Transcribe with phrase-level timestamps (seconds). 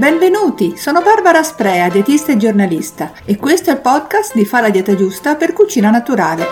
[0.00, 4.70] Benvenuti, sono Barbara Sprea, dietista e giornalista e questo è il podcast di Fa la
[4.70, 6.46] dieta giusta per cucina naturale.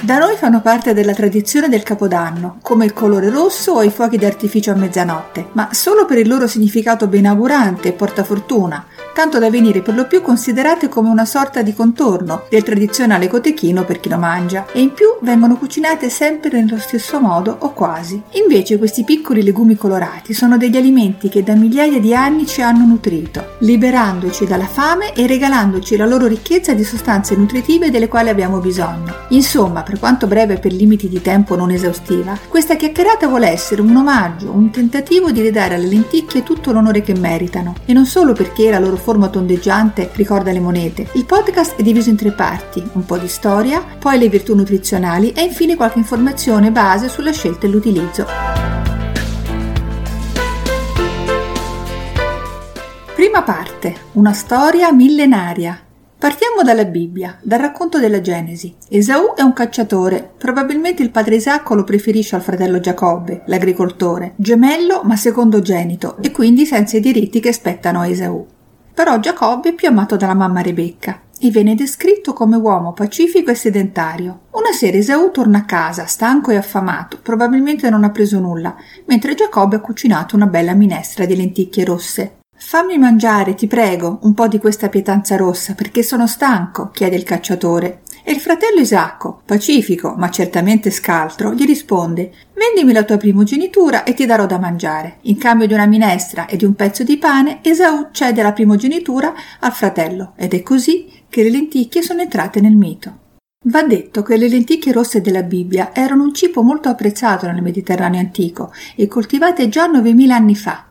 [0.00, 4.16] Da noi fanno parte della tradizione del Capodanno, come il colore rosso o i fuochi
[4.16, 8.86] d'artificio a mezzanotte, ma solo per il loro significato benaugurante e portafortuna,
[9.18, 13.82] tanto da venire per lo più considerate come una sorta di contorno del tradizionale cotechino
[13.82, 18.22] per chi lo mangia, e in più vengono cucinate sempre nello stesso modo o quasi.
[18.34, 22.84] Invece questi piccoli legumi colorati sono degli alimenti che da migliaia di anni ci hanno
[22.84, 28.58] nutrito, liberandoci dalla fame e regalandoci la loro ricchezza di sostanze nutritive delle quali abbiamo
[28.60, 29.12] bisogno.
[29.30, 33.96] Insomma, per quanto breve per limiti di tempo non esaustiva, questa chiacchierata vuole essere un
[33.96, 38.70] omaggio, un tentativo di ridare alle lenticchie tutto l'onore che meritano, e non solo perché
[38.70, 41.08] la loro forma tondeggiante ricorda le monete.
[41.14, 45.32] Il podcast è diviso in tre parti, un po' di storia, poi le virtù nutrizionali
[45.32, 48.26] e infine qualche informazione base sulla scelta e l'utilizzo.
[53.14, 55.80] Prima parte, una storia millenaria.
[56.18, 58.74] Partiamo dalla Bibbia, dal racconto della Genesi.
[58.90, 65.00] Esaù è un cacciatore, probabilmente il padre Isacco lo preferisce al fratello Giacobbe, l'agricoltore, gemello
[65.04, 68.46] ma secondogenito e quindi senza i diritti che spettano a Esaù.
[68.98, 73.54] Però Giacobbe è più amato dalla mamma Rebecca e viene descritto come uomo pacifico e
[73.54, 74.40] sedentario.
[74.50, 78.74] Una sera Esaù torna a casa, stanco e affamato, probabilmente non ha preso nulla,
[79.06, 82.38] mentre Giacobbe ha cucinato una bella minestra di lenticchie rosse.
[82.56, 87.22] Fammi mangiare, ti prego, un po' di questa pietanza rossa, perché sono stanco, chiede il
[87.22, 88.00] cacciatore.
[88.28, 94.12] E il fratello Isacco, pacifico ma certamente scaltro, gli risponde Vendimi la tua primogenitura e
[94.12, 95.16] ti darò da mangiare.
[95.22, 99.32] In cambio di una minestra e di un pezzo di pane, Esaù cede la primogenitura
[99.60, 103.18] al fratello ed è così che le lenticchie sono entrate nel mito.
[103.64, 108.20] Va detto che le lenticchie rosse della Bibbia erano un cibo molto apprezzato nel Mediterraneo
[108.20, 110.84] antico e coltivate già 9000 anni fa.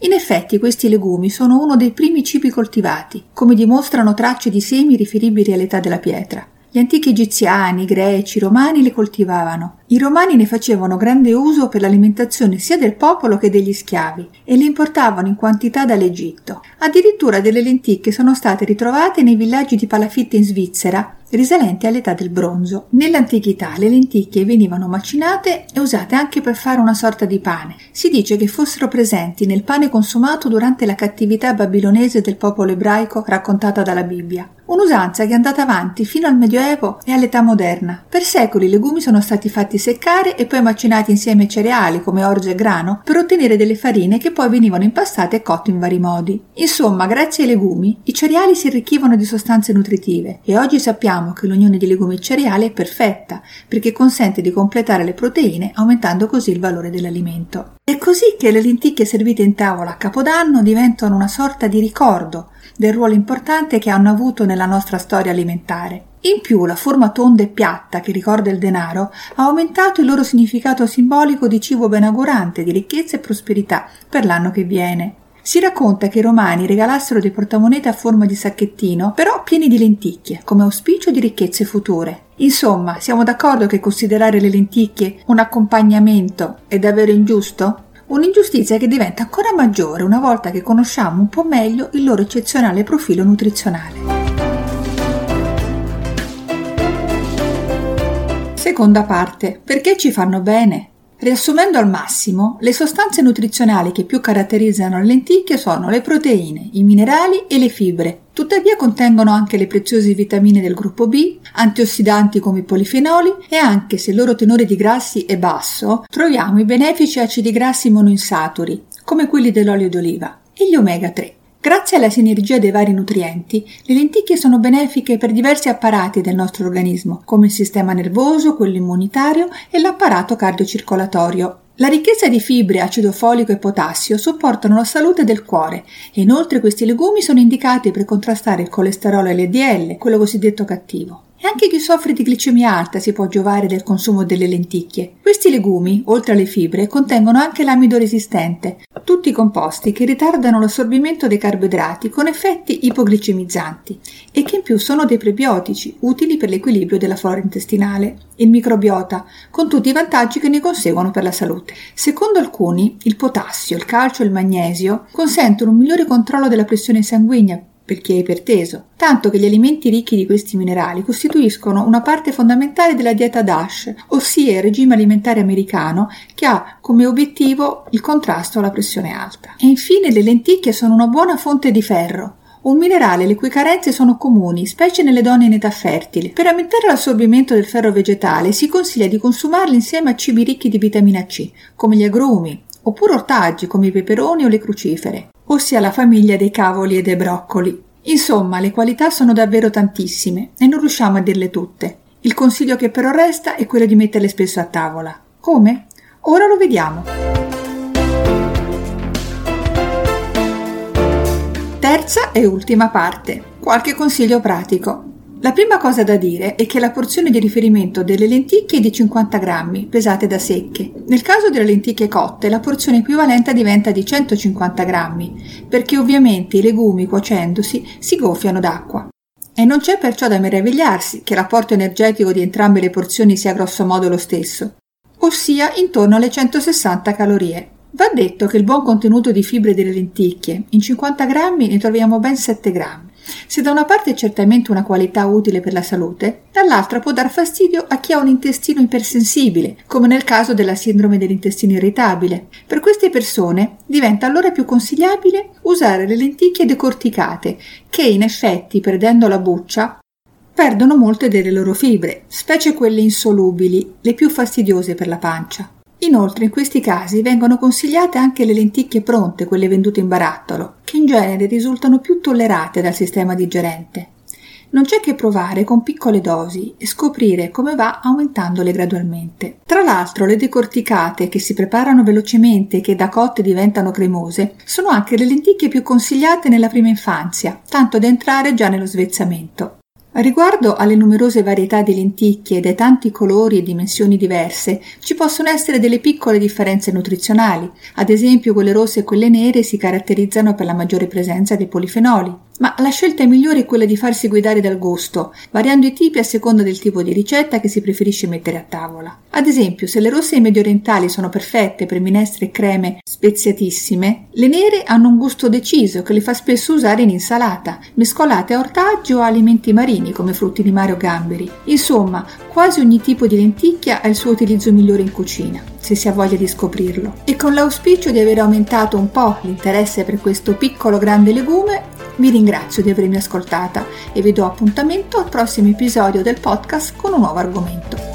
[0.00, 4.96] In effetti questi legumi sono uno dei primi cibi coltivati, come dimostrano tracce di semi
[4.96, 6.44] riferibili all'età della pietra.
[6.72, 9.78] Gli antichi egiziani, greci, romani le coltivavano.
[9.88, 14.56] I romani ne facevano grande uso per l'alimentazione sia del popolo che degli schiavi e
[14.56, 16.62] le importavano in quantità dall'Egitto.
[16.78, 22.30] Addirittura delle lenticchie sono state ritrovate nei villaggi di palafitte in Svizzera risalenti all'età del
[22.30, 22.86] bronzo.
[22.90, 27.76] Nell'antichità le lenticchie venivano macinate e usate anche per fare una sorta di pane.
[27.90, 33.22] Si dice che fossero presenti nel pane consumato durante la cattività babilonese del popolo ebraico
[33.26, 34.48] raccontata dalla Bibbia.
[34.70, 38.04] Un'usanza che è andata avanti fino al Medioevo e all'età moderna.
[38.08, 42.22] Per secoli i legumi sono stati fatti seccare e poi macinati insieme ai cereali come
[42.22, 45.98] orzo e grano per ottenere delle farine che poi venivano impastate e cotte in vari
[45.98, 46.40] modi.
[46.54, 51.48] Insomma, grazie ai legumi, i cereali si arricchivano di sostanze nutritive e oggi sappiamo che
[51.48, 56.52] l'unione di legumi e cereali è perfetta perché consente di completare le proteine aumentando così
[56.52, 57.74] il valore dell'alimento.
[57.82, 62.49] È così che le lenticchie servite in tavola a Capodanno diventano una sorta di ricordo
[62.80, 66.04] del ruolo importante che hanno avuto nella nostra storia alimentare.
[66.20, 70.22] In più la forma tonda e piatta che ricorda il denaro ha aumentato il loro
[70.22, 75.14] significato simbolico di cibo benaugurante, di ricchezza e prosperità per l'anno che viene.
[75.42, 79.76] Si racconta che i romani regalassero dei portamonete a forma di sacchettino, però pieni di
[79.76, 82.28] lenticchie, come auspicio di ricchezze future.
[82.36, 87.88] Insomma, siamo d'accordo che considerare le lenticchie un accompagnamento è davvero ingiusto?
[88.10, 92.82] Un'ingiustizia che diventa ancora maggiore una volta che conosciamo un po' meglio il loro eccezionale
[92.82, 93.98] profilo nutrizionale.
[98.54, 99.60] Seconda parte.
[99.62, 100.88] Perché ci fanno bene?
[101.20, 106.82] Riassumendo al massimo, le sostanze nutrizionali che più caratterizzano le lenticchie sono le proteine, i
[106.82, 108.20] minerali e le fibre.
[108.32, 113.98] Tuttavia contengono anche le preziose vitamine del gruppo B, antiossidanti come i polifenoli e anche
[113.98, 119.28] se il loro tenore di grassi è basso, troviamo i benefici acidi grassi monoinsaturi, come
[119.28, 121.34] quelli dell'olio d'oliva, e gli omega 3.
[121.62, 126.64] Grazie alla sinergia dei vari nutrienti, le lenticchie sono benefiche per diversi apparati del nostro
[126.64, 131.58] organismo, come il sistema nervoso, quello immunitario e l'apparato cardiocircolatorio.
[131.74, 135.84] La ricchezza di fibre, acido folico e potassio supportano la salute del cuore
[136.14, 141.24] e inoltre questi legumi sono indicati per contrastare il colesterolo LDL, quello cosiddetto cattivo.
[141.42, 145.14] E anche chi soffre di glicemia alta si può giovare del consumo delle lenticchie.
[145.22, 151.38] Questi legumi, oltre alle fibre, contengono anche l'amido resistente, tutti composti che ritardano l'assorbimento dei
[151.38, 153.98] carboidrati con effetti ipoglicemizzanti
[154.32, 159.24] e che in più sono dei prebiotici utili per l'equilibrio della flora intestinale, il microbiota,
[159.50, 161.72] con tutti i vantaggi che ne conseguono per la salute.
[161.94, 167.02] Secondo alcuni, il potassio, il calcio e il magnesio consentono un migliore controllo della pressione
[167.02, 172.02] sanguigna per chi è iperteso, tanto che gli alimenti ricchi di questi minerali costituiscono una
[172.02, 178.00] parte fondamentale della dieta DASH, ossia il regime alimentare americano che ha come obiettivo il
[178.00, 179.56] contrasto alla pressione alta.
[179.58, 183.90] E infine le lenticchie sono una buona fonte di ferro, un minerale le cui carenze
[183.90, 186.28] sono comuni, specie nelle donne in età fertile.
[186.28, 190.78] Per aumentare l'assorbimento del ferro vegetale si consiglia di consumarli insieme a cibi ricchi di
[190.78, 195.90] vitamina C, come gli agrumi, oppure ortaggi come i peperoni o le crucifere, ossia la
[195.90, 197.82] famiglia dei cavoli e dei broccoli.
[198.02, 201.98] Insomma, le qualità sono davvero tantissime e non riusciamo a dirle tutte.
[202.20, 205.18] Il consiglio che però resta è quello di metterle spesso a tavola.
[205.40, 205.86] Come?
[206.22, 207.02] Ora lo vediamo.
[211.78, 213.42] Terza e ultima parte.
[213.58, 215.04] Qualche consiglio pratico.
[215.42, 218.92] La prima cosa da dire è che la porzione di riferimento delle lenticchie è di
[218.92, 220.92] 50 grammi, pesate da secche.
[221.06, 226.62] Nel caso delle lenticchie cotte, la porzione equivalente diventa di 150 grammi, perché ovviamente i
[226.62, 229.08] legumi cuocendosi si gonfiano d'acqua.
[229.54, 233.86] E non c'è perciò da meravigliarsi che l'apporto energetico di entrambe le porzioni sia grosso
[233.86, 234.74] modo lo stesso,
[235.20, 237.70] ossia intorno alle 160 calorie.
[237.92, 242.18] Va detto che il buon contenuto di fibre delle lenticchie, in 50 grammi ne troviamo
[242.18, 243.09] ben 7 grammi.
[243.46, 247.30] Se da una parte è certamente una qualità utile per la salute, dall'altra può dar
[247.30, 252.46] fastidio a chi ha un intestino ipersensibile, come nel caso della sindrome dell'intestino irritabile.
[252.66, 257.58] Per queste persone diventa allora più consigliabile usare le lenticchie decorticate,
[257.88, 259.98] che in effetti, perdendo la buccia,
[260.52, 265.79] perdono molte delle loro fibre, specie quelle insolubili, le più fastidiose per la pancia.
[266.02, 270.96] Inoltre in questi casi vengono consigliate anche le lenticchie pronte, quelle vendute in barattolo, che
[270.96, 274.08] in genere risultano più tollerate dal sistema digerente.
[274.70, 279.58] Non c'è che provare con piccole dosi e scoprire come va aumentandole gradualmente.
[279.66, 284.88] Tra l'altro le decorticate che si preparano velocemente e che da cotte diventano cremose sono
[284.88, 289.79] anche le lenticchie più consigliate nella prima infanzia, tanto da entrare già nello svezzamento.
[290.12, 295.78] Riguardo alle numerose varietà di lenticchie dai tanti colori e dimensioni diverse, ci possono essere
[295.78, 297.70] delle piccole differenze nutrizionali.
[297.94, 302.48] Ad esempio, quelle rosse e quelle nere si caratterizzano per la maggiore presenza dei polifenoli
[302.60, 306.22] ma la scelta migliore è quella di farsi guidare dal gusto, variando i tipi a
[306.22, 309.18] seconda del tipo di ricetta che si preferisce mettere a tavola.
[309.30, 314.48] Ad esempio, se le rosse medio orientali sono perfette per minestre e creme speziatissime, le
[314.48, 319.12] nere hanno un gusto deciso che le fa spesso usare in insalata, mescolate a ortaggi
[319.12, 321.50] o a alimenti marini come frutti di mare o gamberi.
[321.64, 326.08] Insomma, quasi ogni tipo di lenticchia ha il suo utilizzo migliore in cucina, se si
[326.08, 327.14] ha voglia di scoprirlo.
[327.24, 332.30] E con l'auspicio di aver aumentato un po' l'interesse per questo piccolo grande legume, vi
[332.30, 337.20] ringrazio di avermi ascoltata e vi do appuntamento al prossimo episodio del podcast con un
[337.20, 338.09] nuovo argomento.